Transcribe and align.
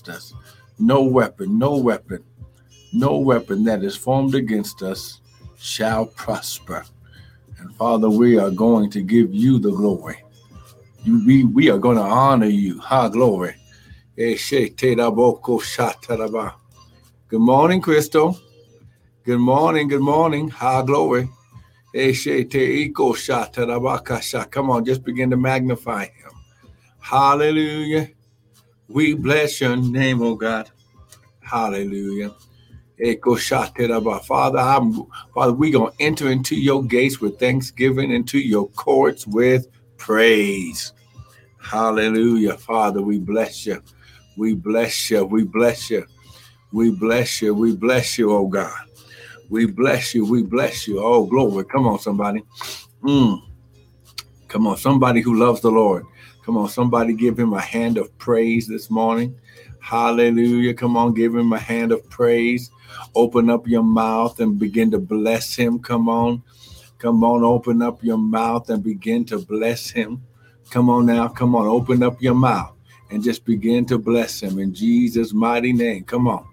against 0.00 0.08
us. 0.08 0.34
No 0.78 1.02
weapon, 1.02 1.58
no 1.58 1.76
weapon, 1.76 2.24
no 2.92 3.18
weapon 3.18 3.64
that 3.64 3.84
is 3.84 3.96
formed 3.96 4.34
against 4.34 4.82
us 4.82 5.20
shall 5.58 6.06
prosper. 6.06 6.84
And 7.58 7.74
Father, 7.76 8.08
we 8.08 8.38
are 8.38 8.50
going 8.50 8.90
to 8.90 9.02
give 9.02 9.34
you 9.34 9.58
the 9.58 9.70
glory. 9.70 10.22
You, 11.04 11.24
we, 11.26 11.44
we 11.44 11.70
are 11.70 11.78
going 11.78 11.96
to 11.96 12.02
honor 12.02 12.46
you. 12.46 12.78
Ha, 12.80 13.08
glory. 13.08 13.54
Good 14.16 14.38
morning, 17.40 17.80
Crystal. 17.80 18.38
Good 19.24 19.38
morning, 19.38 19.88
good 19.88 20.00
morning. 20.00 20.48
Ha, 20.48 20.82
glory. 20.82 21.28
Come 24.50 24.70
on, 24.70 24.84
just 24.84 25.04
begin 25.04 25.30
to 25.30 25.36
magnify 25.36 26.04
him. 26.04 26.30
Hallelujah. 27.00 28.10
We 28.90 29.14
bless 29.14 29.60
your 29.60 29.76
name, 29.76 30.20
oh 30.20 30.34
God. 30.34 30.68
Hallelujah. 31.40 32.34
Father, 32.98 34.58
I'm, 34.58 35.06
Father, 35.32 35.52
we're 35.52 35.72
going 35.72 35.92
to 35.92 36.02
enter 36.02 36.30
into 36.30 36.56
your 36.56 36.82
gates 36.82 37.20
with 37.20 37.38
thanksgiving, 37.38 38.10
into 38.10 38.38
your 38.38 38.68
courts 38.70 39.28
with 39.28 39.68
praise. 39.96 40.92
Hallelujah. 41.62 42.56
Father, 42.58 43.00
we 43.00 43.18
bless 43.18 43.64
you. 43.64 43.80
We 44.36 44.54
bless 44.54 45.08
you. 45.08 45.24
We 45.24 45.44
bless 45.44 45.88
you. 45.88 46.04
We 46.72 46.90
bless 46.90 47.40
you. 47.40 47.54
We 47.54 47.76
bless 47.76 48.18
you, 48.18 48.32
oh 48.32 48.48
God. 48.48 48.76
We 49.50 49.66
bless 49.66 50.14
you. 50.16 50.26
We 50.26 50.42
bless 50.42 50.88
you. 50.88 51.00
Oh, 51.00 51.26
glory. 51.26 51.64
Come 51.64 51.86
on, 51.86 52.00
somebody. 52.00 52.42
Mm. 53.02 53.40
Come 54.48 54.66
on, 54.66 54.76
somebody 54.76 55.20
who 55.20 55.36
loves 55.36 55.60
the 55.60 55.70
Lord. 55.70 56.04
Come 56.42 56.56
on, 56.56 56.68
somebody 56.68 57.14
give 57.14 57.38
him 57.38 57.52
a 57.52 57.60
hand 57.60 57.98
of 57.98 58.16
praise 58.18 58.66
this 58.66 58.90
morning. 58.90 59.38
Hallelujah. 59.80 60.74
Come 60.74 60.96
on, 60.96 61.14
give 61.14 61.34
him 61.34 61.52
a 61.52 61.58
hand 61.58 61.92
of 61.92 62.08
praise. 62.10 62.70
Open 63.14 63.50
up 63.50 63.66
your 63.66 63.82
mouth 63.82 64.40
and 64.40 64.58
begin 64.58 64.90
to 64.92 64.98
bless 64.98 65.54
him. 65.54 65.78
Come 65.78 66.08
on. 66.08 66.42
Come 66.98 67.24
on, 67.24 67.44
open 67.44 67.82
up 67.82 68.02
your 68.04 68.18
mouth 68.18 68.68
and 68.70 68.82
begin 68.82 69.24
to 69.26 69.38
bless 69.38 69.90
him. 69.90 70.22
Come 70.70 70.90
on 70.90 71.06
now. 71.06 71.28
Come 71.28 71.54
on, 71.56 71.66
open 71.66 72.02
up 72.02 72.20
your 72.20 72.34
mouth 72.34 72.74
and 73.10 73.22
just 73.22 73.44
begin 73.44 73.86
to 73.86 73.98
bless 73.98 74.42
him 74.42 74.58
in 74.58 74.74
Jesus' 74.74 75.32
mighty 75.32 75.72
name. 75.72 76.04
Come 76.04 76.28
on. 76.28 76.46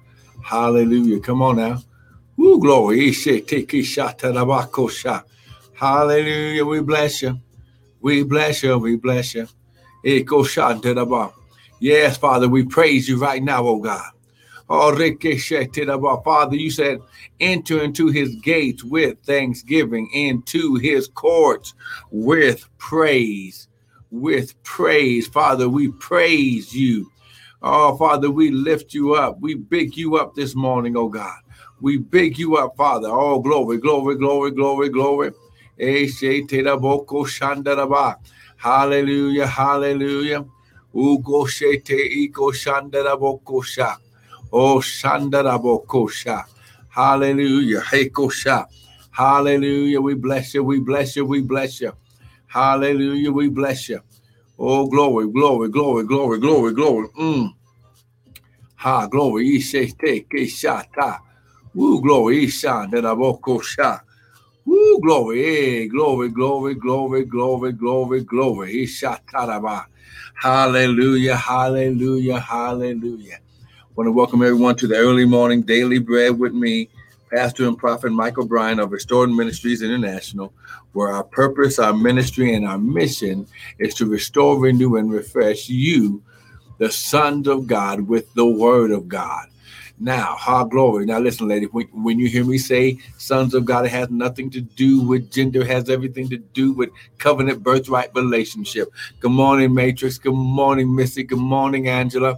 Hallelujah. 0.43 1.19
Come 1.19 1.41
on 1.41 1.57
now. 1.57 1.81
Woo, 2.37 2.59
glory. 2.59 3.11
Hallelujah. 5.73 6.65
We 6.65 6.79
bless 6.81 7.21
you. 7.21 7.39
We 8.01 8.23
bless 8.23 8.63
you. 8.63 8.77
We 8.77 8.95
bless 8.95 9.35
you. 9.35 9.47
Yes, 11.79 12.17
Father, 12.17 12.47
we 12.47 12.63
praise 12.63 13.09
you 13.09 13.17
right 13.19 13.43
now, 13.43 13.67
oh 13.67 13.79
God. 13.79 14.11
Oh, 14.69 16.21
Father, 16.23 16.55
you 16.55 16.71
said, 16.71 16.99
enter 17.41 17.83
into 17.83 18.07
his 18.07 18.35
gates 18.35 18.83
with 18.83 19.19
thanksgiving, 19.23 20.09
into 20.13 20.75
his 20.75 21.09
courts 21.09 21.73
with 22.11 22.69
praise. 22.77 23.67
With 24.09 24.61
praise. 24.63 25.27
Father, 25.27 25.67
we 25.69 25.89
praise 25.91 26.73
you. 26.73 27.11
Oh, 27.61 27.97
Father, 27.97 28.31
we 28.31 28.49
lift 28.51 28.93
you 28.93 29.13
up. 29.13 29.39
We 29.41 29.55
big 29.55 29.97
you 29.97 30.15
up 30.17 30.35
this 30.35 30.55
morning, 30.55 30.95
oh 30.95 31.09
God. 31.09 31.37
We 31.81 31.97
big 31.97 32.37
you 32.37 32.57
up, 32.57 32.77
Father. 32.77 33.09
Oh, 33.09 33.39
glory, 33.41 33.77
glory, 33.77 34.15
glory, 34.17 34.51
glory, 34.51 34.89
glory. 34.89 35.31
Hallelujah, 38.57 39.47
hallelujah. 39.47 40.45
Ugo 40.95 41.45
shete 41.47 41.97
iko 41.97 42.51
shandara 42.53 43.17
bokosha. 43.19 43.97
Oh, 44.51 44.79
shandara 44.79 45.59
bokosha. 45.61 46.43
Hallelujah. 46.89 47.81
Hekosha. 47.81 48.65
Hallelujah. 49.11 50.01
We 50.01 50.15
bless 50.15 50.55
you. 50.55 50.63
We 50.63 50.79
bless 50.79 51.15
you. 51.17 51.25
We 51.25 51.41
bless 51.41 51.81
you. 51.81 51.93
Hallelujah. 52.47 53.31
We 53.31 53.49
bless 53.49 53.89
you. 53.89 54.01
Oh, 54.59 54.87
glory, 54.87 55.29
glory, 55.31 55.69
glory, 55.69 56.03
glory, 56.05 56.39
glory, 56.39 56.73
glory. 56.73 57.07
Mm. 57.19 57.53
Ha, 58.77 59.07
glory. 59.07 59.57
Ishete 59.59 60.27
keshata. 60.27 61.19
Woo, 61.75 62.01
glory. 62.01 62.45
Isha, 62.45 62.87
boko 62.91 63.59
sha. 63.61 63.99
Woo, 64.67 64.99
glory. 64.99 65.87
Glory, 65.87 66.27
glory, 66.27 66.75
glory, 66.75 67.23
glory, 67.23 67.71
glory, 67.71 68.21
glory. 68.25 68.83
Isha 68.83 69.21
taraba. 69.31 69.85
Hallelujah, 70.35 71.37
hallelujah, 71.37 72.41
hallelujah. 72.41 73.37
I 73.37 73.85
want 73.95 74.07
to 74.07 74.11
welcome 74.11 74.43
everyone 74.43 74.75
to 74.75 74.87
the 74.87 74.97
early 74.97 75.23
morning 75.23 75.61
daily 75.61 75.99
bread 75.99 76.37
with 76.37 76.51
me, 76.53 76.89
Pastor 77.31 77.65
and 77.65 77.77
Prophet 77.77 78.11
Michael 78.11 78.45
Bryan 78.45 78.81
of 78.81 78.91
Restored 78.91 79.29
Ministries 79.29 79.81
International, 79.83 80.53
where 80.91 81.13
our 81.13 81.23
purpose, 81.23 81.79
our 81.79 81.93
ministry, 81.93 82.53
and 82.53 82.67
our 82.67 82.77
mission 82.77 83.47
is 83.79 83.93
to 83.95 84.05
restore, 84.05 84.59
renew, 84.59 84.97
and 84.97 85.09
refresh 85.09 85.69
you, 85.69 86.21
the 86.79 86.91
sons 86.91 87.47
of 87.47 87.67
God, 87.67 88.01
with 88.01 88.33
the 88.33 88.45
word 88.45 88.91
of 88.91 89.07
God. 89.07 89.47
Now, 89.99 90.35
ha 90.35 90.63
glory. 90.63 91.05
Now, 91.05 91.17
listen, 91.19 91.47
lady, 91.47 91.65
when, 91.65 91.87
when 91.87 92.19
you 92.19 92.27
hear 92.27 92.45
me 92.45 92.59
say 92.59 92.99
sons 93.17 93.55
of 93.55 93.65
God, 93.65 93.85
it 93.85 93.89
has 93.89 94.09
nothing 94.11 94.49
to 94.51 94.61
do 94.61 95.01
with 95.01 95.31
gender, 95.31 95.61
it 95.61 95.67
has 95.67 95.89
everything 95.89 96.29
to 96.29 96.37
do 96.37 96.71
with 96.71 96.89
covenant 97.17 97.63
birthright 97.63 98.13
relationship. 98.13 98.89
Good 99.19 99.31
morning, 99.31 99.73
Matrix. 99.73 100.19
Good 100.19 100.35
morning, 100.35 100.93
Missy. 100.95 101.23
Good 101.23 101.39
morning, 101.39 101.87
Angela. 101.87 102.37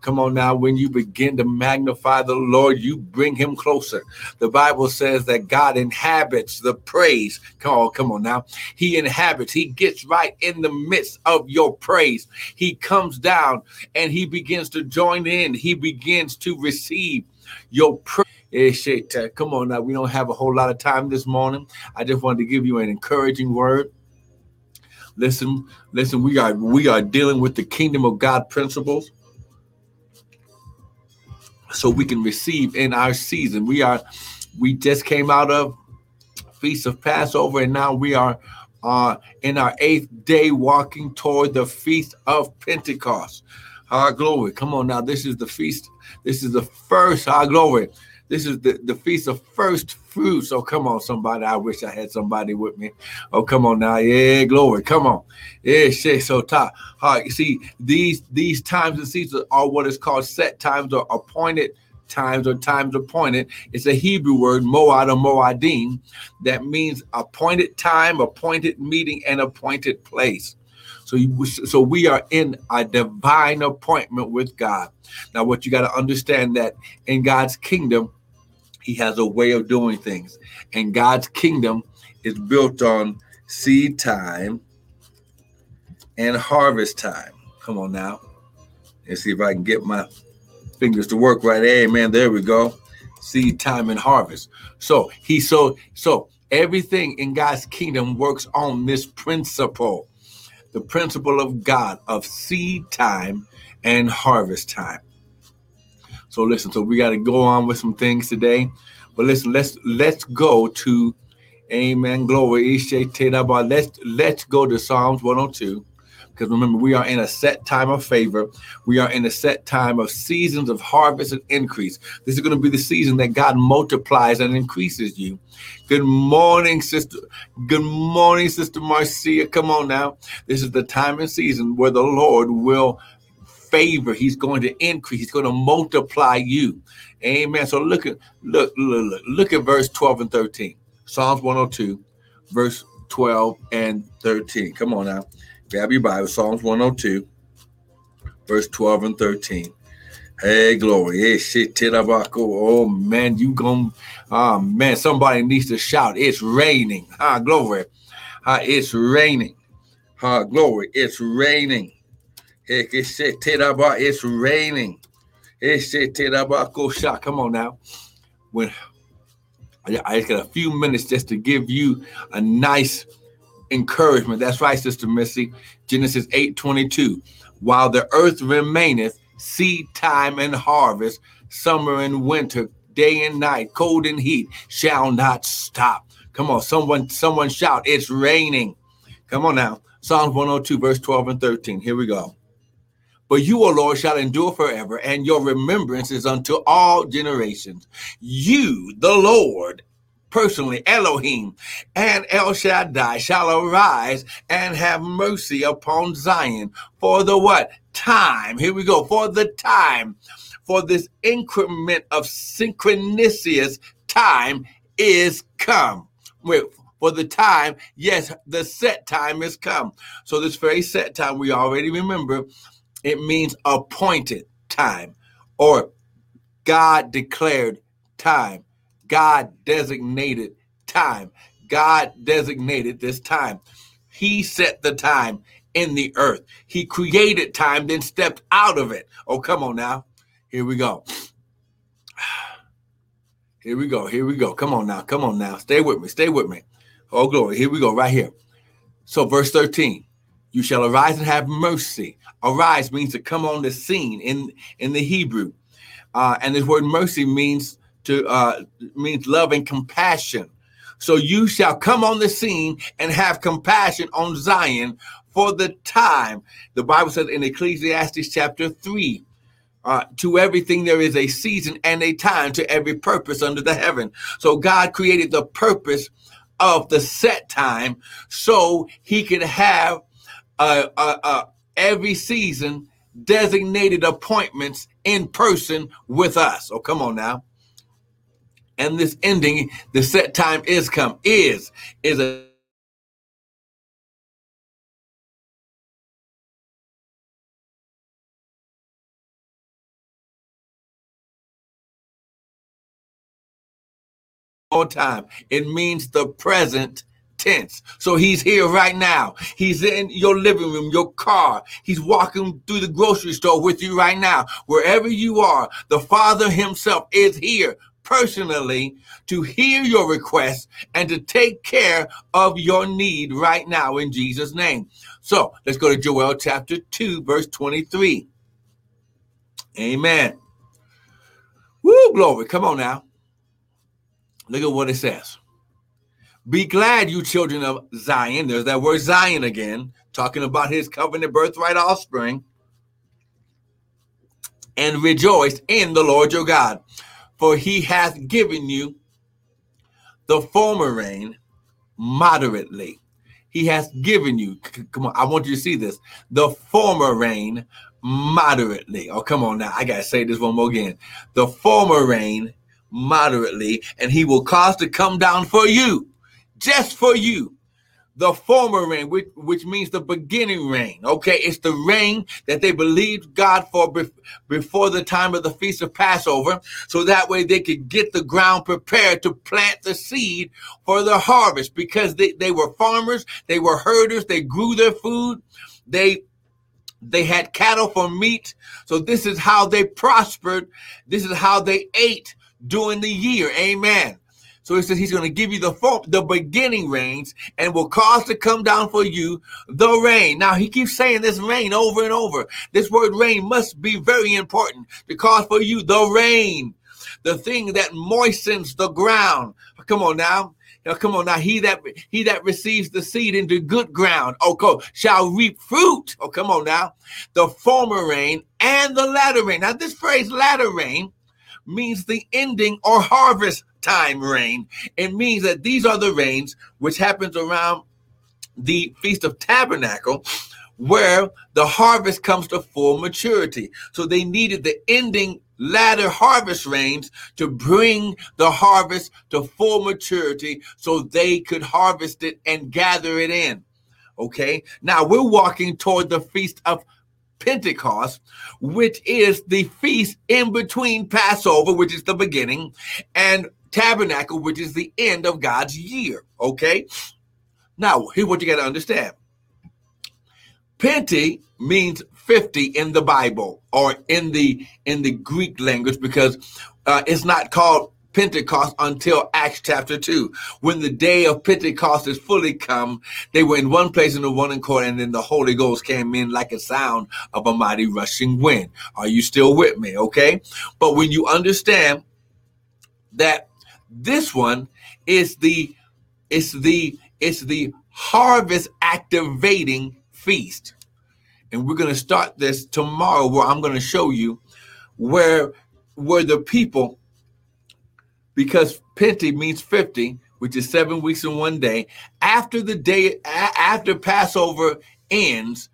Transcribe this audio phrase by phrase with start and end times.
[0.00, 4.04] Come on now, when you begin to magnify the Lord, you bring him closer.
[4.38, 7.40] The Bible says that God inhabits the praise.
[7.58, 8.44] Come on, come on now.
[8.76, 12.28] He inhabits, he gets right in the midst of your praise.
[12.54, 13.62] He comes down
[13.94, 17.24] and he begins to join in, he begins to receive
[17.70, 18.24] your praise.
[18.52, 18.72] Eh,
[19.18, 21.66] uh, come on now, we don't have a whole lot of time this morning.
[21.96, 23.92] I just wanted to give you an encouraging word.
[25.16, 29.10] Listen, listen, we are we are dealing with the kingdom of God principles
[31.72, 33.66] so we can receive in our season.
[33.66, 34.00] We are
[34.58, 35.76] we just came out of
[36.60, 38.38] feast of Passover, and now we are
[38.82, 43.44] uh, in our eighth day walking toward the feast of Pentecost.
[43.90, 44.52] Our glory.
[44.52, 45.00] Come on now.
[45.00, 45.88] This is the feast.
[46.22, 47.88] This is the first, our glory.
[48.28, 50.48] This is the, the feast of first fruits.
[50.48, 51.44] So come on, somebody.
[51.44, 52.90] I wish I had somebody with me.
[53.32, 53.96] Oh, come on now.
[53.96, 54.82] Yeah, glory.
[54.82, 55.22] Come on.
[55.62, 56.22] Yeah, shit.
[56.22, 56.74] So top.
[57.02, 57.30] Right.
[57.30, 61.72] See, these these times and seasons are what is called set times or appointed
[62.08, 63.48] times or times appointed.
[63.72, 66.00] It's a Hebrew word, moad or moadim,
[66.44, 70.56] that means appointed time, appointed meeting, and appointed place.
[71.04, 74.90] So, you, so we are in a divine appointment with God.
[75.34, 76.74] Now, what you got to understand that
[77.06, 78.12] in God's kingdom,
[78.88, 80.38] he has a way of doing things.
[80.72, 81.82] And God's kingdom
[82.24, 84.62] is built on seed time
[86.16, 87.32] and harvest time.
[87.60, 88.18] Come on now.
[89.06, 90.08] Let's see if I can get my
[90.78, 91.62] fingers to work right.
[91.62, 92.78] Hey, man, there we go.
[93.20, 94.48] Seed time and harvest.
[94.78, 100.08] So he so so everything in God's kingdom works on this principle.
[100.72, 103.46] The principle of God of seed time
[103.84, 105.00] and harvest time.
[106.38, 108.70] So listen, so we got to go on with some things today.
[109.16, 111.12] But listen, let's let's go to
[111.72, 112.26] Amen.
[112.26, 112.78] Glory.
[112.78, 115.84] Let's let's go to Psalms 102
[116.30, 118.46] Because remember, we are in a set time of favor.
[118.86, 121.98] We are in a set time of seasons of harvest and increase.
[122.24, 125.40] This is going to be the season that God multiplies and increases you.
[125.88, 127.18] Good morning, sister.
[127.66, 129.48] Good morning, sister Marcia.
[129.48, 130.18] Come on now.
[130.46, 133.00] This is the time and season where the Lord will
[133.70, 134.12] favor.
[134.12, 135.20] He's going to increase.
[135.20, 136.80] He's going to multiply you.
[137.24, 137.66] Amen.
[137.66, 140.76] So look at look look look, look at verse 12 and 13.
[141.04, 142.02] Psalms 102,
[142.50, 144.72] verse 12 and 13.
[144.74, 145.24] Come on now.
[145.70, 147.26] Grab your Bible, Psalms 102,
[148.46, 149.72] verse 12 and 13.
[150.40, 151.18] Hey, glory.
[151.18, 153.92] Hey, shit, Oh, man, you going
[154.30, 156.16] oh, man, somebody needs to shout.
[156.16, 157.08] It's raining.
[157.18, 157.86] Ah, glory.
[158.46, 159.56] Ah, it's raining.
[160.22, 160.90] Ah, glory.
[160.94, 161.92] It's raining.
[162.70, 165.00] It's raining.
[167.20, 167.78] Come on now.
[168.52, 168.72] When
[169.86, 173.06] I just got a few minutes just to give you a nice
[173.70, 174.40] encouragement.
[174.40, 175.52] That's right, Sister Missy.
[175.86, 177.22] Genesis 8 22.
[177.60, 184.06] While the earth remaineth, seed time and harvest, summer and winter, day and night, cold
[184.06, 186.06] and heat shall not stop.
[186.32, 188.76] Come on, someone, someone shout, it's raining.
[189.26, 189.80] Come on now.
[190.00, 191.80] Psalms 102, verse 12 and 13.
[191.80, 192.37] Here we go.
[193.28, 197.86] But you, O Lord, shall endure forever, and your remembrance is unto all generations.
[198.20, 199.82] You, the Lord,
[200.30, 201.54] personally, Elohim
[201.94, 207.70] and El Shaddai shall arise and have mercy upon Zion for the what?
[207.92, 208.58] Time.
[208.58, 209.04] Here we go.
[209.04, 210.16] For the time.
[210.64, 214.66] For this increment of synchronicious time
[214.98, 216.08] is come.
[216.42, 216.62] Wait,
[217.00, 219.92] for the time, yes, the set time is come.
[220.24, 222.44] So this very set time, we already remember,
[223.04, 225.14] it means appointed time
[225.58, 225.90] or
[226.64, 227.80] God declared
[228.16, 228.64] time.
[229.06, 230.52] God designated
[230.86, 231.30] time.
[231.68, 233.60] God designated this time.
[234.08, 235.42] He set the time
[235.74, 236.42] in the earth.
[236.66, 239.08] He created time, then stepped out of it.
[239.26, 240.04] Oh, come on now.
[240.48, 241.04] Here we go.
[243.62, 244.06] Here we go.
[244.06, 244.54] Here we go.
[244.54, 245.02] Come on now.
[245.02, 245.56] Come on now.
[245.58, 246.08] Stay with me.
[246.08, 246.62] Stay with me.
[247.12, 247.56] Oh, glory.
[247.56, 247.94] Here we go.
[247.94, 248.30] Right here.
[249.04, 250.04] So, verse 13
[250.58, 252.18] you shall arise and have mercy.
[252.42, 254.50] Arise means to come on the scene in,
[254.80, 255.52] in the Hebrew.
[256.12, 258.64] Uh, and this word mercy means to uh,
[258.96, 260.50] means love and compassion.
[260.98, 264.98] So you shall come on the scene and have compassion on Zion
[265.30, 266.42] for the time.
[266.74, 269.24] The Bible says in Ecclesiastes chapter 3
[269.84, 273.74] uh, to everything there is a season and a time to every purpose under the
[273.74, 274.10] heaven.
[274.40, 276.10] So God created the purpose
[276.58, 280.00] of the set time so he could have
[280.58, 281.44] uh, uh, uh,
[281.76, 282.88] every season
[283.24, 286.70] designated appointments in person with us.
[286.70, 287.42] Oh, come on now
[288.78, 292.44] and this ending, the set time is come, is, is a
[304.70, 305.26] all time.
[305.50, 307.04] It means the present
[307.38, 307.82] tense.
[307.98, 309.34] So he's here right now.
[309.56, 311.62] He's in your living room, your car.
[311.84, 314.46] He's walking through the grocery store with you right now.
[314.66, 318.96] Wherever you are, the Father himself is here personally
[319.26, 324.54] to hear your request and to take care of your need right now in Jesus'
[324.54, 324.88] name.
[325.20, 328.28] So let's go to Joel chapter 2, verse 23.
[329.78, 330.38] Amen.
[331.82, 332.46] Woo, glory.
[332.46, 333.04] Come on now.
[334.48, 335.37] Look at what it says.
[336.48, 338.48] Be glad, you children of Zion.
[338.48, 342.44] There's that word Zion again, talking about his covenant birthright offspring.
[344.76, 346.80] And rejoice in the Lord your God
[347.38, 348.96] for he hath given you
[350.26, 351.38] the former rain
[351.96, 353.00] moderately.
[353.50, 354.56] He has given you,
[354.90, 355.98] come on, I want you to see this,
[356.30, 357.64] the former rain
[358.02, 359.08] moderately.
[359.08, 360.98] Oh, come on now, I gotta say this one more again.
[361.34, 362.52] The former rain
[362.90, 366.08] moderately, and he will cause to come down for you,
[366.58, 367.54] just for you,
[368.16, 371.00] the former rain, which, which means the beginning rain.
[371.04, 373.92] Okay, it's the rain that they believed God for
[374.48, 378.24] before the time of the Feast of Passover, so that way they could get the
[378.24, 380.50] ground prepared to plant the seed
[380.84, 385.40] for the harvest because they, they were farmers, they were herders, they grew their food,
[385.86, 386.22] they
[387.00, 388.54] they had cattle for meat.
[388.86, 390.68] So this is how they prospered.
[391.06, 392.34] This is how they ate
[392.66, 393.50] during the year.
[393.56, 394.18] Amen.
[394.68, 397.88] So he says he's going to give you the form, the beginning rains and will
[397.88, 400.38] cause to come down for you the rain.
[400.38, 402.46] Now he keeps saying this rain over and over.
[402.72, 406.74] This word rain must be very important to cause for you the rain,
[407.22, 409.54] the thing that moistens the ground.
[409.86, 410.54] Come on now.
[410.84, 411.38] Now, come on now.
[411.38, 416.14] He that he that receives the seed into good ground, oh, shall reap fruit.
[416.20, 416.92] Oh, come on now.
[417.32, 419.62] The former rain and the latter rain.
[419.62, 421.10] Now, this phrase latter rain
[421.64, 424.66] means the ending or harvest time rain.
[424.96, 427.84] It means that these are the rains which happens around
[428.56, 430.24] the Feast of Tabernacle,
[430.76, 433.70] where the harvest comes to full maturity.
[433.92, 440.62] So they needed the ending latter harvest rains to bring the harvest to full maturity
[440.76, 443.64] so they could harvest it and gather it in.
[444.18, 444.62] Okay.
[444.82, 446.84] Now we're walking toward the Feast of
[447.38, 448.20] Pentecost,
[448.60, 452.74] which is the feast in between Passover, which is the beginning,
[453.14, 456.24] and Tabernacle, which is the end of God's year.
[456.40, 456.86] Okay.
[457.76, 459.12] Now, here's what you got to understand.
[460.78, 466.36] Pente means 50 in the Bible or in the in the Greek language because
[466.86, 470.32] uh, it's not called Pentecost until Acts chapter 2.
[470.60, 473.00] When the day of Pentecost is fully come,
[473.32, 476.14] they were in one place in the one accord, and then the Holy Ghost came
[476.14, 478.70] in like a sound of a mighty rushing wind.
[478.96, 479.96] Are you still with me?
[479.96, 480.40] Okay.
[480.78, 482.04] But when you understand
[483.12, 483.47] that
[483.90, 484.68] this one
[485.06, 485.74] is the
[486.30, 490.74] it's the it's the harvest activating feast.
[491.50, 494.40] And we're going to start this tomorrow where I'm going to show you
[494.96, 495.52] where
[495.94, 496.98] where the people
[498.34, 501.88] because Pente means 50, which is 7 weeks and 1 day,
[502.22, 504.76] after the day after Passover
[505.10, 505.70] ends,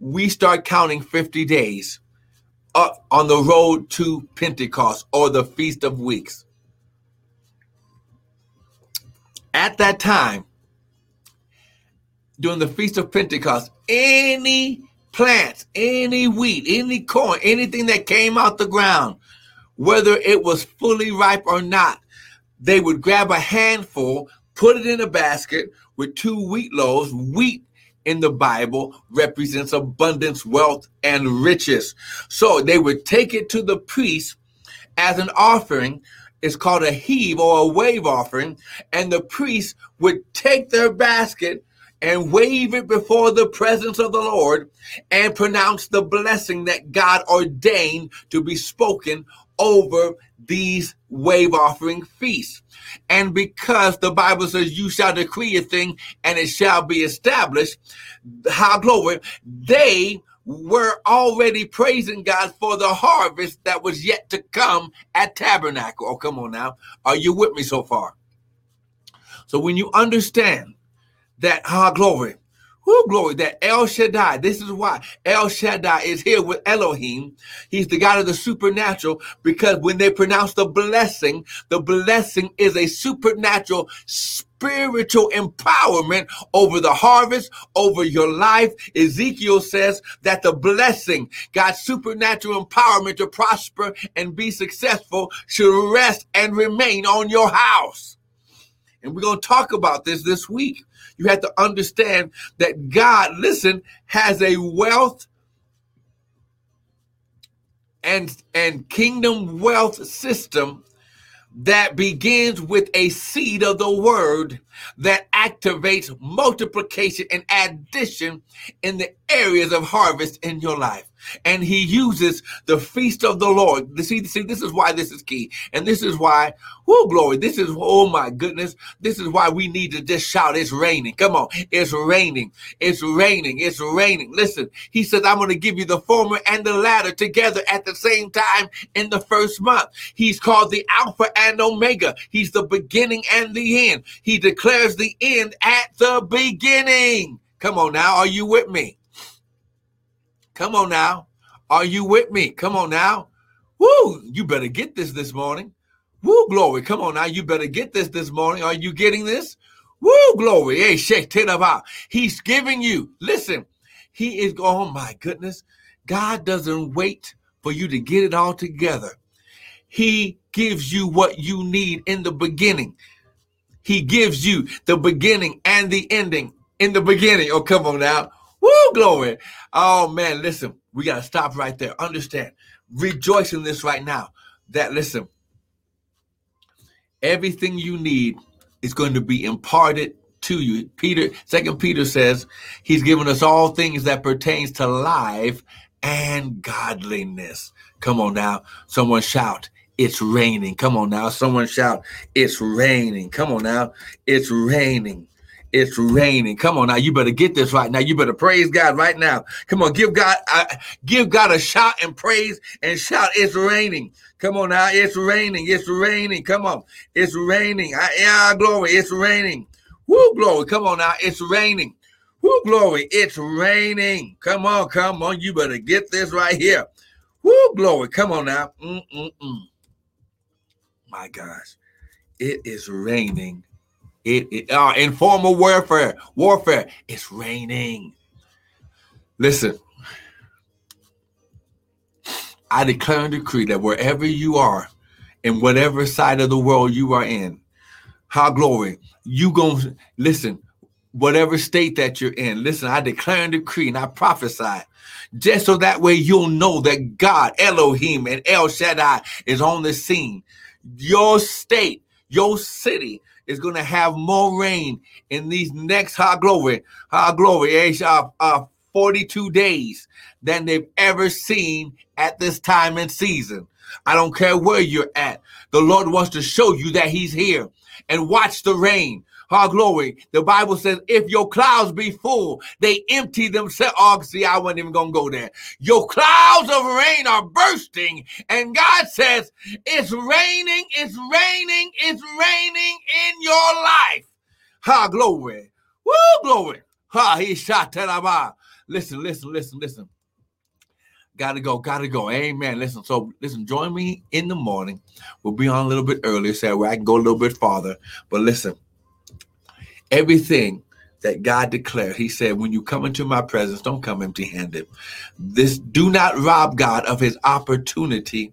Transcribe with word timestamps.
we 0.00 0.30
start 0.30 0.64
counting 0.64 1.02
50 1.02 1.44
days 1.44 2.00
up 2.74 3.04
on 3.10 3.28
the 3.28 3.36
road 3.36 3.90
to 3.90 4.26
Pentecost 4.36 5.04
or 5.12 5.28
the 5.28 5.44
Feast 5.44 5.84
of 5.84 6.00
Weeks. 6.00 6.46
At 9.58 9.78
that 9.78 9.98
time, 9.98 10.44
during 12.38 12.60
the 12.60 12.68
Feast 12.68 12.96
of 12.96 13.10
Pentecost, 13.10 13.72
any 13.88 14.84
plants, 15.10 15.66
any 15.74 16.28
wheat, 16.28 16.64
any 16.68 17.00
corn, 17.00 17.40
anything 17.42 17.86
that 17.86 18.06
came 18.06 18.38
out 18.38 18.58
the 18.58 18.68
ground, 18.68 19.16
whether 19.74 20.12
it 20.12 20.44
was 20.44 20.62
fully 20.62 21.10
ripe 21.10 21.42
or 21.44 21.60
not, 21.60 21.98
they 22.60 22.78
would 22.78 23.00
grab 23.00 23.32
a 23.32 23.40
handful, 23.40 24.30
put 24.54 24.76
it 24.76 24.86
in 24.86 25.00
a 25.00 25.08
basket 25.08 25.72
with 25.96 26.14
two 26.14 26.48
wheat 26.48 26.72
loaves. 26.72 27.12
Wheat 27.12 27.64
in 28.04 28.20
the 28.20 28.30
Bible 28.30 28.94
represents 29.10 29.72
abundance, 29.72 30.46
wealth, 30.46 30.86
and 31.02 31.26
riches. 31.42 31.96
So 32.28 32.60
they 32.60 32.78
would 32.78 33.04
take 33.04 33.34
it 33.34 33.48
to 33.48 33.62
the 33.62 33.78
priest 33.78 34.36
as 34.96 35.18
an 35.18 35.30
offering. 35.36 36.02
It's 36.42 36.56
called 36.56 36.82
a 36.82 36.92
heave 36.92 37.40
or 37.40 37.58
a 37.58 37.66
wave 37.66 38.06
offering. 38.06 38.58
And 38.92 39.12
the 39.12 39.20
priest 39.20 39.76
would 39.98 40.32
take 40.34 40.70
their 40.70 40.92
basket 40.92 41.64
and 42.00 42.32
wave 42.32 42.74
it 42.74 42.86
before 42.86 43.32
the 43.32 43.48
presence 43.48 43.98
of 43.98 44.12
the 44.12 44.20
Lord 44.20 44.70
and 45.10 45.34
pronounce 45.34 45.88
the 45.88 46.02
blessing 46.02 46.64
that 46.66 46.92
God 46.92 47.22
ordained 47.28 48.12
to 48.30 48.42
be 48.42 48.56
spoken 48.56 49.24
over 49.58 50.14
these 50.44 50.94
wave 51.08 51.54
offering 51.54 52.02
feasts. 52.04 52.62
And 53.08 53.34
because 53.34 53.98
the 53.98 54.12
Bible 54.12 54.46
says, 54.46 54.78
You 54.78 54.90
shall 54.90 55.12
decree 55.12 55.56
a 55.56 55.62
thing 55.62 55.98
and 56.22 56.38
it 56.38 56.46
shall 56.46 56.82
be 56.82 56.98
established, 56.98 57.78
how 58.48 58.78
glory, 58.78 59.20
they 59.44 60.22
were 60.48 61.00
already 61.06 61.66
praising 61.66 62.22
God 62.22 62.54
for 62.58 62.78
the 62.78 62.88
harvest 62.88 63.62
that 63.64 63.82
was 63.82 64.04
yet 64.04 64.30
to 64.30 64.42
come 64.42 64.92
at 65.14 65.36
Tabernacle. 65.36 66.08
Oh, 66.08 66.16
come 66.16 66.38
on 66.38 66.52
now. 66.52 66.76
Are 67.04 67.16
you 67.16 67.34
with 67.34 67.52
me 67.52 67.62
so 67.62 67.82
far? 67.82 68.14
So 69.46 69.58
when 69.58 69.76
you 69.76 69.90
understand 69.92 70.74
that 71.38 71.62
ah 71.66 71.90
glory. 71.90 72.36
Who 72.88 73.06
glory 73.06 73.34
that 73.34 73.62
El 73.62 73.86
Shaddai. 73.86 74.38
This 74.38 74.62
is 74.62 74.72
why 74.72 75.02
El 75.26 75.50
Shaddai 75.50 76.04
is 76.04 76.22
here 76.22 76.40
with 76.40 76.62
Elohim. 76.64 77.36
He's 77.68 77.86
the 77.86 77.98
God 77.98 78.18
of 78.18 78.24
the 78.24 78.32
supernatural 78.32 79.20
because 79.42 79.76
when 79.80 79.98
they 79.98 80.10
pronounce 80.10 80.54
the 80.54 80.64
blessing, 80.64 81.44
the 81.68 81.82
blessing 81.82 82.48
is 82.56 82.78
a 82.78 82.86
supernatural 82.86 83.90
spiritual 84.06 85.30
empowerment 85.34 86.30
over 86.54 86.80
the 86.80 86.94
harvest, 86.94 87.50
over 87.76 88.04
your 88.04 88.32
life. 88.32 88.72
Ezekiel 88.96 89.60
says 89.60 90.00
that 90.22 90.40
the 90.42 90.54
blessing, 90.54 91.28
God's 91.52 91.80
supernatural 91.80 92.64
empowerment 92.64 93.18
to 93.18 93.26
prosper 93.26 93.92
and 94.16 94.34
be 94.34 94.50
successful 94.50 95.30
should 95.46 95.92
rest 95.92 96.26
and 96.32 96.56
remain 96.56 97.04
on 97.04 97.28
your 97.28 97.50
house. 97.50 98.17
And 99.02 99.14
we're 99.14 99.22
going 99.22 99.40
to 99.40 99.46
talk 99.46 99.72
about 99.72 100.04
this 100.04 100.24
this 100.24 100.48
week. 100.48 100.82
You 101.16 101.28
have 101.28 101.40
to 101.40 101.52
understand 101.58 102.32
that 102.58 102.90
God, 102.90 103.36
listen, 103.38 103.82
has 104.06 104.42
a 104.42 104.56
wealth 104.56 105.26
and 108.02 108.34
and 108.54 108.88
kingdom 108.88 109.60
wealth 109.60 110.04
system 110.06 110.84
that 111.54 111.96
begins 111.96 112.60
with 112.60 112.88
a 112.94 113.08
seed 113.08 113.62
of 113.62 113.78
the 113.78 113.90
word 113.90 114.60
that 114.98 115.30
activates 115.32 116.16
multiplication 116.20 117.26
and 117.30 117.44
addition 117.50 118.42
in 118.82 118.98
the 118.98 119.12
areas 119.28 119.72
of 119.72 119.82
harvest 119.84 120.44
in 120.44 120.60
your 120.60 120.78
life 120.78 121.07
and 121.44 121.62
he 121.62 121.82
uses 121.82 122.42
the 122.66 122.78
feast 122.78 123.24
of 123.24 123.38
the 123.38 123.48
Lord. 123.48 123.98
See, 124.04 124.24
see, 124.24 124.42
this 124.42 124.62
is 124.62 124.72
why 124.72 124.92
this 124.92 125.10
is 125.10 125.22
key. 125.22 125.50
And 125.72 125.86
this 125.86 126.02
is 126.02 126.18
why, 126.18 126.52
oh, 126.86 127.06
glory. 127.08 127.36
This 127.36 127.58
is, 127.58 127.68
oh 127.70 128.08
my 128.08 128.30
goodness. 128.30 128.76
This 129.00 129.18
is 129.18 129.28
why 129.28 129.48
we 129.48 129.68
need 129.68 129.92
to 129.92 130.02
just 130.02 130.28
shout, 130.28 130.56
it's 130.56 130.72
raining. 130.72 131.14
Come 131.14 131.36
on. 131.36 131.48
It's 131.70 131.92
raining. 131.92 132.52
It's 132.80 133.02
raining. 133.02 133.58
It's 133.58 133.80
raining. 133.80 134.32
Listen, 134.34 134.70
he 134.90 135.02
says, 135.02 135.22
I'm 135.24 135.38
going 135.38 135.48
to 135.50 135.56
give 135.56 135.78
you 135.78 135.84
the 135.84 136.00
former 136.00 136.38
and 136.46 136.64
the 136.64 136.74
latter 136.74 137.12
together 137.12 137.62
at 137.68 137.84
the 137.84 137.94
same 137.94 138.30
time 138.30 138.68
in 138.94 139.10
the 139.10 139.20
first 139.20 139.60
month. 139.60 139.90
He's 140.14 140.40
called 140.40 140.70
the 140.70 140.86
Alpha 140.90 141.26
and 141.36 141.60
Omega. 141.60 142.14
He's 142.30 142.52
the 142.52 142.62
beginning 142.62 143.22
and 143.32 143.54
the 143.54 143.90
end. 143.90 144.04
He 144.22 144.38
declares 144.38 144.96
the 144.96 145.16
end 145.20 145.54
at 145.62 145.96
the 145.98 146.26
beginning. 146.28 147.40
Come 147.58 147.78
on 147.78 147.92
now. 147.92 148.16
Are 148.16 148.26
you 148.26 148.46
with 148.46 148.68
me? 148.68 148.97
Come 150.58 150.74
on 150.74 150.88
now. 150.88 151.28
Are 151.70 151.84
you 151.84 152.04
with 152.04 152.32
me? 152.32 152.50
Come 152.50 152.74
on 152.74 152.90
now. 152.90 153.28
Woo, 153.78 154.20
you 154.24 154.44
better 154.44 154.66
get 154.66 154.96
this 154.96 155.12
this 155.12 155.32
morning. 155.32 155.72
Woo, 156.24 156.48
glory. 156.48 156.82
Come 156.82 157.00
on 157.00 157.14
now. 157.14 157.26
You 157.26 157.44
better 157.44 157.68
get 157.68 157.92
this 157.92 158.08
this 158.08 158.32
morning. 158.32 158.64
Are 158.64 158.74
you 158.74 158.92
getting 158.92 159.24
this? 159.24 159.56
Woo, 160.00 160.34
glory. 160.36 160.80
Hey, 160.80 160.96
shake 160.96 161.30
ten 161.30 161.44
it 161.44 161.54
about. 161.54 161.84
He's 162.08 162.40
giving 162.40 162.82
you. 162.82 163.12
Listen, 163.20 163.66
he 164.10 164.40
is, 164.40 164.54
oh 164.58 164.90
my 164.90 165.16
goodness. 165.20 165.62
God 166.06 166.44
doesn't 166.44 166.92
wait 166.92 167.36
for 167.62 167.70
you 167.70 167.86
to 167.86 168.00
get 168.00 168.24
it 168.24 168.34
all 168.34 168.52
together. 168.52 169.12
He 169.86 170.40
gives 170.50 170.92
you 170.92 171.06
what 171.06 171.38
you 171.38 171.62
need 171.62 172.02
in 172.06 172.24
the 172.24 172.32
beginning. 172.32 172.96
He 173.84 174.02
gives 174.02 174.44
you 174.44 174.66
the 174.86 174.96
beginning 174.96 175.60
and 175.64 175.88
the 175.88 176.10
ending 176.10 176.52
in 176.80 176.94
the 176.94 177.00
beginning. 177.00 177.50
Oh, 177.52 177.60
come 177.60 177.86
on 177.86 178.00
now. 178.00 178.32
Woo, 178.68 178.92
glory. 178.92 179.38
Oh, 179.72 180.08
man, 180.08 180.42
listen, 180.42 180.74
we 180.92 181.04
got 181.04 181.16
to 181.16 181.22
stop 181.22 181.56
right 181.56 181.76
there. 181.78 182.00
Understand, 182.00 182.52
rejoice 182.92 183.52
in 183.52 183.62
this 183.62 183.82
right 183.82 184.04
now. 184.04 184.30
That, 184.70 184.92
listen, 184.92 185.28
everything 187.22 187.78
you 187.78 187.96
need 187.96 188.36
is 188.82 188.94
going 188.94 189.14
to 189.14 189.20
be 189.20 189.44
imparted 189.44 190.14
to 190.42 190.60
you. 190.60 190.88
Peter, 190.96 191.34
Second 191.46 191.78
Peter 191.78 192.04
says, 192.04 192.46
He's 192.82 193.02
given 193.02 193.26
us 193.26 193.42
all 193.42 193.68
things 193.68 194.04
that 194.04 194.22
pertains 194.22 194.72
to 194.72 194.86
life 194.86 195.62
and 196.02 196.60
godliness. 196.60 197.72
Come 198.00 198.20
on 198.20 198.34
now, 198.34 198.62
someone 198.86 199.22
shout, 199.22 199.70
it's 199.98 200.22
raining. 200.22 200.76
Come 200.76 200.96
on 200.96 201.10
now. 201.10 201.28
Someone 201.28 201.66
shout, 201.66 202.04
it's 202.34 202.60
raining. 202.60 203.30
Come 203.30 203.52
on 203.52 203.64
now. 203.64 203.92
It's 204.26 204.48
raining. 204.48 205.26
It's 205.72 205.98
raining. 205.98 206.56
Come 206.56 206.78
on 206.78 206.88
now. 206.88 206.96
You 206.96 207.12
better 207.12 207.30
get 207.30 207.54
this 207.54 207.72
right 207.72 207.90
now. 207.90 207.98
You 207.98 208.16
better 208.16 208.32
praise 208.32 208.70
God 208.70 208.96
right 208.96 209.18
now. 209.18 209.44
Come 209.66 209.82
on. 209.82 209.92
Give 209.92 210.12
God, 210.12 210.36
uh, 210.52 210.64
give 211.04 211.28
God 211.28 211.52
a 211.52 211.58
shout 211.58 211.94
and 212.02 212.16
praise 212.16 212.60
and 212.82 212.98
shout, 212.98 213.30
it's 213.34 213.54
raining. 213.54 214.12
Come 214.38 214.56
on 214.56 214.70
now. 214.70 214.88
It's 214.90 215.16
raining. 215.16 215.66
It's 215.68 215.88
raining. 215.88 216.44
Come 216.44 216.64
on. 216.64 216.84
It's 217.14 217.34
raining. 217.34 217.94
I, 217.94 218.08
yeah, 218.18 218.54
glory. 218.56 218.90
It's 218.92 219.12
raining. 219.12 219.66
Woo, 220.06 220.34
glory. 220.36 220.64
Come 220.64 220.86
on 220.86 220.98
now. 220.98 221.12
It's 221.20 221.40
raining. 221.42 221.94
Woo, 222.40 222.62
glory. 222.64 223.08
It's 223.10 223.36
raining. 223.36 224.36
Come 224.40 224.64
on. 224.64 224.88
Come 224.88 225.22
on. 225.22 225.40
You 225.40 225.52
better 225.52 225.78
get 225.78 226.10
this 226.10 226.32
right 226.32 226.56
here. 226.56 226.86
Woo, 227.42 227.74
glory. 227.76 228.08
Come 228.08 228.32
on 228.32 228.46
now. 228.46 228.72
Mm-mm-mm. 228.82 229.58
My 231.10 231.28
gosh. 231.28 231.76
It 232.38 232.62
is 232.64 232.88
raining. 232.88 233.64
It, 234.28 234.48
it 234.50 234.70
uh, 234.70 234.92
informal 234.94 235.54
warfare. 235.54 236.14
Warfare. 236.34 236.90
It's 237.08 237.32
raining. 237.32 238.12
Listen. 239.38 239.78
I 242.70 242.84
declare 242.84 243.20
and 243.20 243.30
decree 243.32 243.64
that 243.66 243.80
wherever 243.80 244.26
you 244.26 244.56
are, 244.56 244.88
in 245.42 245.60
whatever 245.60 246.04
side 246.04 246.42
of 246.42 246.50
the 246.50 246.58
world 246.58 246.92
you 246.92 247.14
are 247.14 247.24
in, 247.24 247.62
how 248.26 248.50
glory, 248.50 248.98
you 249.24 249.50
gonna 249.50 249.96
listen, 250.18 250.58
whatever 251.12 251.56
state 251.56 251.96
that 251.96 252.20
you're 252.20 252.34
in. 252.34 252.62
Listen, 252.62 252.88
I 252.88 253.00
declare 253.00 253.44
and 253.44 253.52
decree 253.52 253.88
and 253.88 253.96
I 253.96 254.04
prophesy 254.04 254.82
just 255.38 255.64
so 255.64 255.78
that 255.78 256.02
way 256.02 256.12
you'll 256.12 256.48
know 256.48 256.82
that 256.82 257.16
God, 257.16 257.54
Elohim, 257.58 258.26
and 258.26 258.42
El 258.44 258.68
Shaddai 258.68 259.22
is 259.46 259.62
on 259.62 259.82
the 259.82 259.94
scene. 259.94 260.42
Your 260.98 261.40
state, 261.40 262.02
your 262.28 262.58
city 262.58 263.22
is 263.48 263.58
going 263.58 263.74
to 263.74 263.82
have 263.82 264.14
more 264.14 264.60
rain 264.60 265.00
in 265.30 265.48
these 265.48 265.72
next 265.72 266.14
high 266.14 266.36
glory, 266.36 266.84
high 267.10 267.34
glory, 267.34 268.00
uh, 268.02 268.28
uh, 268.38 268.64
42 268.92 269.50
days 269.50 270.06
than 270.42 270.64
they've 270.64 270.86
ever 270.96 271.28
seen 271.28 271.94
at 272.16 272.38
this 272.38 272.60
time 272.60 272.98
and 272.98 273.10
season. 273.10 273.66
I 274.06 274.14
don't 274.14 274.36
care 274.36 274.56
where 274.56 274.80
you're 274.80 275.10
at. 275.16 275.42
The 275.70 275.80
Lord 275.80 276.08
wants 276.08 276.30
to 276.30 276.42
show 276.42 276.74
you 276.74 276.92
that 276.92 277.08
He's 277.08 277.32
here. 277.32 277.68
And 278.08 278.28
watch 278.28 278.62
the 278.62 278.74
rain. 278.74 279.24
Our 279.50 279.68
glory. 279.68 280.18
The 280.32 280.42
Bible 280.42 280.76
says, 280.76 281.00
if 281.08 281.28
your 281.30 281.48
clouds 281.48 281.92
be 281.92 282.10
full, 282.10 282.60
they 282.80 283.02
empty 283.10 283.48
themselves. 283.48 283.94
Oh, 283.98 284.20
see, 284.20 284.44
I 284.44 284.58
wasn't 284.58 284.80
even 284.80 284.92
going 284.92 285.08
to 285.08 285.12
go 285.12 285.30
there. 285.30 285.50
Your 285.78 286.06
clouds 286.06 286.70
of 286.70 286.84
rain 286.84 287.26
are 287.26 287.48
bursting. 287.48 288.24
And 288.48 288.74
God 288.74 289.08
says, 289.08 289.50
it's 289.86 290.12
raining, 290.12 290.84
it's 290.96 291.16
raining, 291.16 291.90
it's 292.00 292.22
raining 292.22 292.98
in 293.26 293.42
your 293.42 293.74
life. 293.82 294.26
Ha, 294.82 295.08
glory. 295.08 295.70
Woo, 296.04 296.12
glory. 296.42 296.82
Ha, 297.08 297.36
he 297.38 297.54
shot 297.54 297.96
Listen, 298.86 299.22
listen, 299.22 299.52
listen, 299.52 299.78
listen. 299.78 300.08
Gotta 301.36 301.60
go, 301.60 301.78
gotta 301.78 302.08
go. 302.08 302.30
Amen. 302.30 302.80
Listen, 302.80 303.04
so 303.04 303.32
listen, 303.40 303.64
join 303.64 303.94
me 303.94 304.24
in 304.32 304.48
the 304.48 304.56
morning. 304.56 305.00
We'll 305.42 305.54
be 305.54 305.68
on 305.68 305.86
a 305.86 305.88
little 305.88 306.02
bit 306.02 306.20
earlier, 306.24 306.52
so 306.52 306.84
I 306.84 306.96
can 306.96 307.04
go 307.04 307.16
a 307.16 307.18
little 307.18 307.38
bit 307.38 307.56
farther. 307.56 307.96
But 308.28 308.40
listen, 308.40 308.74
everything 310.10 310.82
that 311.22 311.42
God 311.42 311.70
declared, 311.70 312.16
He 312.16 312.28
said, 312.28 312.58
when 312.58 312.72
you 312.72 312.82
come 312.82 313.04
into 313.04 313.24
my 313.24 313.42
presence, 313.42 313.82
don't 313.82 314.02
come 314.02 314.22
empty 314.22 314.46
handed. 314.46 314.86
This 315.38 315.78
do 315.78 316.10
not 316.10 316.38
rob 316.38 316.76
God 316.76 317.04
of 317.06 317.20
his 317.20 317.38
opportunity 317.44 318.52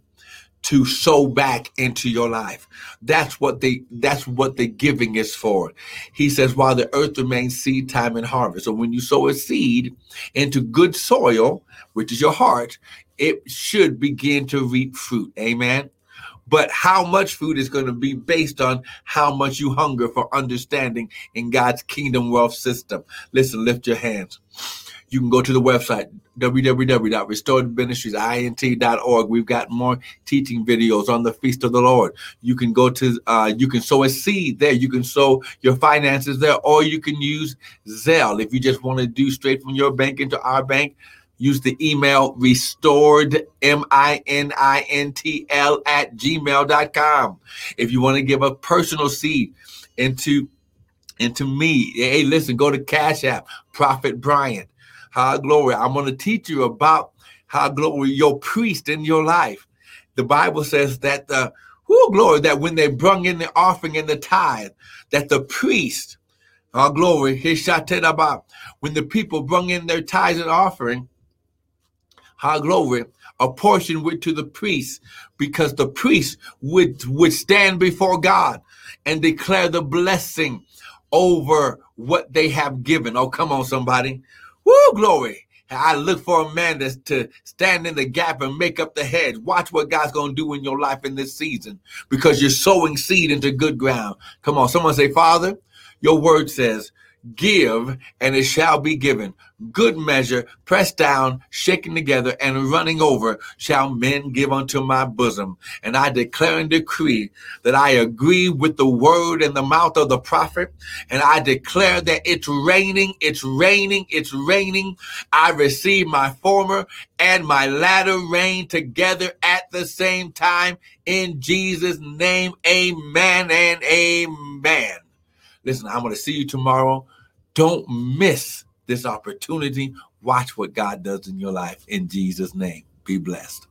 to 0.63 0.83
sow 0.83 1.27
back 1.27 1.71
into 1.77 2.09
your 2.09 2.27
life. 2.27 2.67
That's 3.03 3.39
what 3.39 3.61
the 3.61 3.83
that's 3.91 4.25
what 4.25 4.57
the 4.57 4.67
giving 4.67 5.15
is 5.15 5.35
for. 5.35 5.71
He 6.11 6.27
says, 6.27 6.55
while 6.55 6.73
the 6.73 6.93
earth 6.95 7.19
remains 7.19 7.61
seed 7.61 7.87
time 7.87 8.17
and 8.17 8.25
harvest. 8.25 8.65
So 8.65 8.71
when 8.73 8.91
you 8.91 8.99
sow 8.99 9.27
a 9.27 9.33
seed 9.35 9.95
into 10.33 10.61
good 10.61 10.95
soil, 10.95 11.63
which 11.93 12.11
is 12.11 12.19
your 12.19 12.31
heart, 12.33 12.79
it 13.19 13.43
should 13.49 13.99
begin 13.99 14.47
to 14.47 14.67
reap 14.67 14.95
fruit. 14.95 15.31
Amen. 15.37 15.91
But 16.47 16.69
how 16.71 17.05
much 17.05 17.35
food 17.35 17.57
is 17.57 17.69
going 17.69 17.87
to 17.87 17.91
be 17.91 18.13
based 18.13 18.61
on 18.61 18.83
how 19.03 19.33
much 19.33 19.59
you 19.59 19.73
hunger 19.73 20.07
for 20.07 20.33
understanding 20.33 21.09
in 21.33 21.49
God's 21.49 21.81
kingdom 21.83 22.31
wealth 22.31 22.53
system. 22.53 23.03
Listen, 23.31 23.65
lift 23.65 23.87
your 23.87 23.95
hands 23.95 24.39
you 25.09 25.19
can 25.19 25.29
go 25.29 25.41
to 25.41 25.51
the 25.53 25.61
website 25.61 26.09
www.restoredministriesint.org. 26.39 29.29
We've 29.29 29.45
got 29.45 29.71
more 29.71 29.97
teaching 30.25 30.65
videos 30.65 31.07
on 31.07 31.23
the 31.23 31.31
feast 31.31 31.63
of 31.63 31.71
the 31.71 31.79
Lord. 31.79 32.11
You 32.41 32.57
can 32.57 32.73
go 32.73 32.89
to 32.89 33.21
uh, 33.25 33.53
you 33.57 33.69
can 33.69 33.79
sow 33.79 34.03
a 34.03 34.09
seed 34.09 34.59
there. 34.59 34.73
You 34.73 34.89
can 34.89 35.05
sow 35.05 35.41
your 35.61 35.77
finances 35.77 36.39
there, 36.39 36.59
or 36.59 36.83
you 36.83 36.99
can 36.99 37.21
use 37.21 37.55
Zelle 37.87 38.43
if 38.43 38.53
you 38.53 38.59
just 38.59 38.83
want 38.83 38.99
to 38.99 39.07
do 39.07 39.31
straight 39.31 39.63
from 39.63 39.75
your 39.75 39.91
bank 39.91 40.19
into 40.19 40.37
our 40.41 40.61
bank. 40.61 40.97
Use 41.37 41.61
the 41.61 41.77
email 41.85 42.33
restored 42.33 43.47
m-i-n-i-n-t-l 43.61 44.51
at 45.85 46.15
gmail.com. 46.15 47.39
If 47.77 47.91
you 47.91 48.01
want 48.01 48.15
to 48.17 48.23
give 48.23 48.41
a 48.41 48.55
personal 48.55 49.09
seed 49.09 49.53
into 49.97 50.47
into 51.17 51.47
me, 51.47 51.93
hey, 51.95 52.23
listen, 52.23 52.57
go 52.57 52.69
to 52.69 52.79
Cash 52.79 53.23
App, 53.23 53.47
Prophet 53.71 54.19
Bryant. 54.19 54.67
How 55.11 55.37
glory. 55.37 55.73
I'm 55.73 55.93
going 55.93 56.07
to 56.07 56.15
teach 56.15 56.49
you 56.49 56.63
about 56.63 57.13
how 57.47 57.69
glory 57.69 58.11
your 58.11 58.37
priest 58.39 58.89
in 58.89 59.05
your 59.05 59.23
life. 59.23 59.65
The 60.15 60.25
Bible 60.25 60.65
says 60.65 60.99
that 60.99 61.27
the 61.29 61.53
glory 61.87 62.41
that 62.41 62.59
when 62.59 62.75
they 62.75 62.87
brung 62.87 63.25
in 63.25 63.37
the 63.37 63.51
offering 63.55 63.97
and 63.97 64.07
the 64.07 64.17
tithe, 64.17 64.71
that 65.11 65.29
the 65.29 65.41
priest, 65.41 66.17
our 66.73 66.91
glory, 66.91 67.35
his 67.35 67.67
about 67.67 68.45
when 68.79 68.93
the 68.93 69.03
people 69.03 69.41
brung 69.41 69.69
in 69.69 69.87
their 69.87 70.01
tithes 70.01 70.39
and 70.39 70.49
offering, 70.49 71.07
how 72.35 72.59
glory, 72.59 73.05
a 73.39 73.51
portion 73.51 74.03
went 74.03 74.21
to 74.23 74.33
the 74.33 74.43
priest 74.43 75.01
because 75.37 75.73
the 75.73 75.87
priest 75.87 76.37
would 76.61 77.05
would 77.05 77.33
stand 77.33 77.79
before 77.79 78.19
God 78.19 78.61
and 79.05 79.21
declare 79.21 79.69
the 79.69 79.81
blessing 79.81 80.63
over 81.11 81.79
what 81.95 82.33
they 82.33 82.49
have 82.49 82.83
given. 82.83 83.17
Oh, 83.17 83.29
come 83.29 83.51
on, 83.51 83.65
somebody. 83.65 84.21
Woo, 84.63 84.93
glory. 84.93 85.45
I 85.69 85.95
look 85.95 86.19
for 86.19 86.43
a 86.43 86.53
man 86.53 86.79
to, 86.79 86.95
to 87.05 87.29
stand 87.43 87.87
in 87.87 87.95
the 87.95 88.05
gap 88.05 88.41
and 88.41 88.57
make 88.57 88.79
up 88.79 88.93
the 88.93 89.03
hedge. 89.03 89.37
Watch 89.37 89.71
what 89.71 89.89
God's 89.89 90.11
going 90.11 90.35
to 90.35 90.41
do 90.41 90.53
in 90.53 90.63
your 90.63 90.79
life 90.79 91.03
in 91.03 91.15
this 91.15 91.35
season 91.35 91.79
because 92.09 92.39
you're 92.39 92.51
sowing 92.51 92.97
seed 92.97 93.31
into 93.31 93.51
good 93.51 93.77
ground. 93.77 94.15
Come 94.43 94.57
on, 94.57 94.69
someone 94.69 94.93
say, 94.93 95.11
Father, 95.11 95.57
your 96.01 96.19
word 96.19 96.51
says 96.51 96.91
Give, 97.33 97.97
and 98.21 98.35
it 98.35 98.43
shall 98.43 98.79
be 98.79 98.95
given. 98.95 99.33
Good 99.71 99.97
measure, 99.97 100.47
pressed 100.65 100.97
down, 100.97 101.41
shaken 101.49 101.95
together, 101.95 102.35
and 102.41 102.69
running 102.69 103.01
over, 103.01 103.39
shall 103.57 103.89
men 103.89 104.31
give 104.31 104.51
unto 104.51 104.81
my 104.81 105.05
bosom. 105.05 105.57
And 105.81 105.95
I 105.95 106.09
declare 106.09 106.59
and 106.59 106.69
decree 106.69 107.31
that 107.63 107.73
I 107.73 107.91
agree 107.91 108.49
with 108.49 108.77
the 108.77 108.87
word 108.87 109.41
in 109.41 109.53
the 109.53 109.63
mouth 109.63 109.97
of 109.97 110.09
the 110.09 110.19
prophet. 110.19 110.73
And 111.09 111.21
I 111.21 111.39
declare 111.39 112.01
that 112.01 112.21
it's 112.25 112.47
raining, 112.47 113.13
it's 113.21 113.43
raining, 113.43 114.05
it's 114.09 114.33
raining. 114.33 114.97
I 115.31 115.51
receive 115.51 116.07
my 116.07 116.31
former 116.31 116.85
and 117.17 117.45
my 117.45 117.65
latter 117.67 118.19
rain 118.19 118.67
together 118.67 119.31
at 119.41 119.71
the 119.71 119.85
same 119.85 120.31
time. 120.31 120.77
In 121.05 121.39
Jesus' 121.39 121.99
name, 121.99 122.53
amen 122.67 123.51
and 123.51 123.83
amen. 123.83 124.97
Listen, 125.63 125.87
I'm 125.87 126.01
going 126.01 126.13
to 126.13 126.19
see 126.19 126.33
you 126.33 126.45
tomorrow. 126.45 127.07
Don't 127.55 127.89
miss 127.89 128.65
this 128.87 129.05
opportunity. 129.05 129.93
Watch 130.21 130.57
what 130.57 130.73
God 130.73 131.03
does 131.03 131.27
in 131.27 131.39
your 131.39 131.53
life 131.53 131.85
in 131.87 132.07
Jesus' 132.07 132.55
name. 132.55 132.83
Be 133.05 133.17
blessed. 133.17 133.67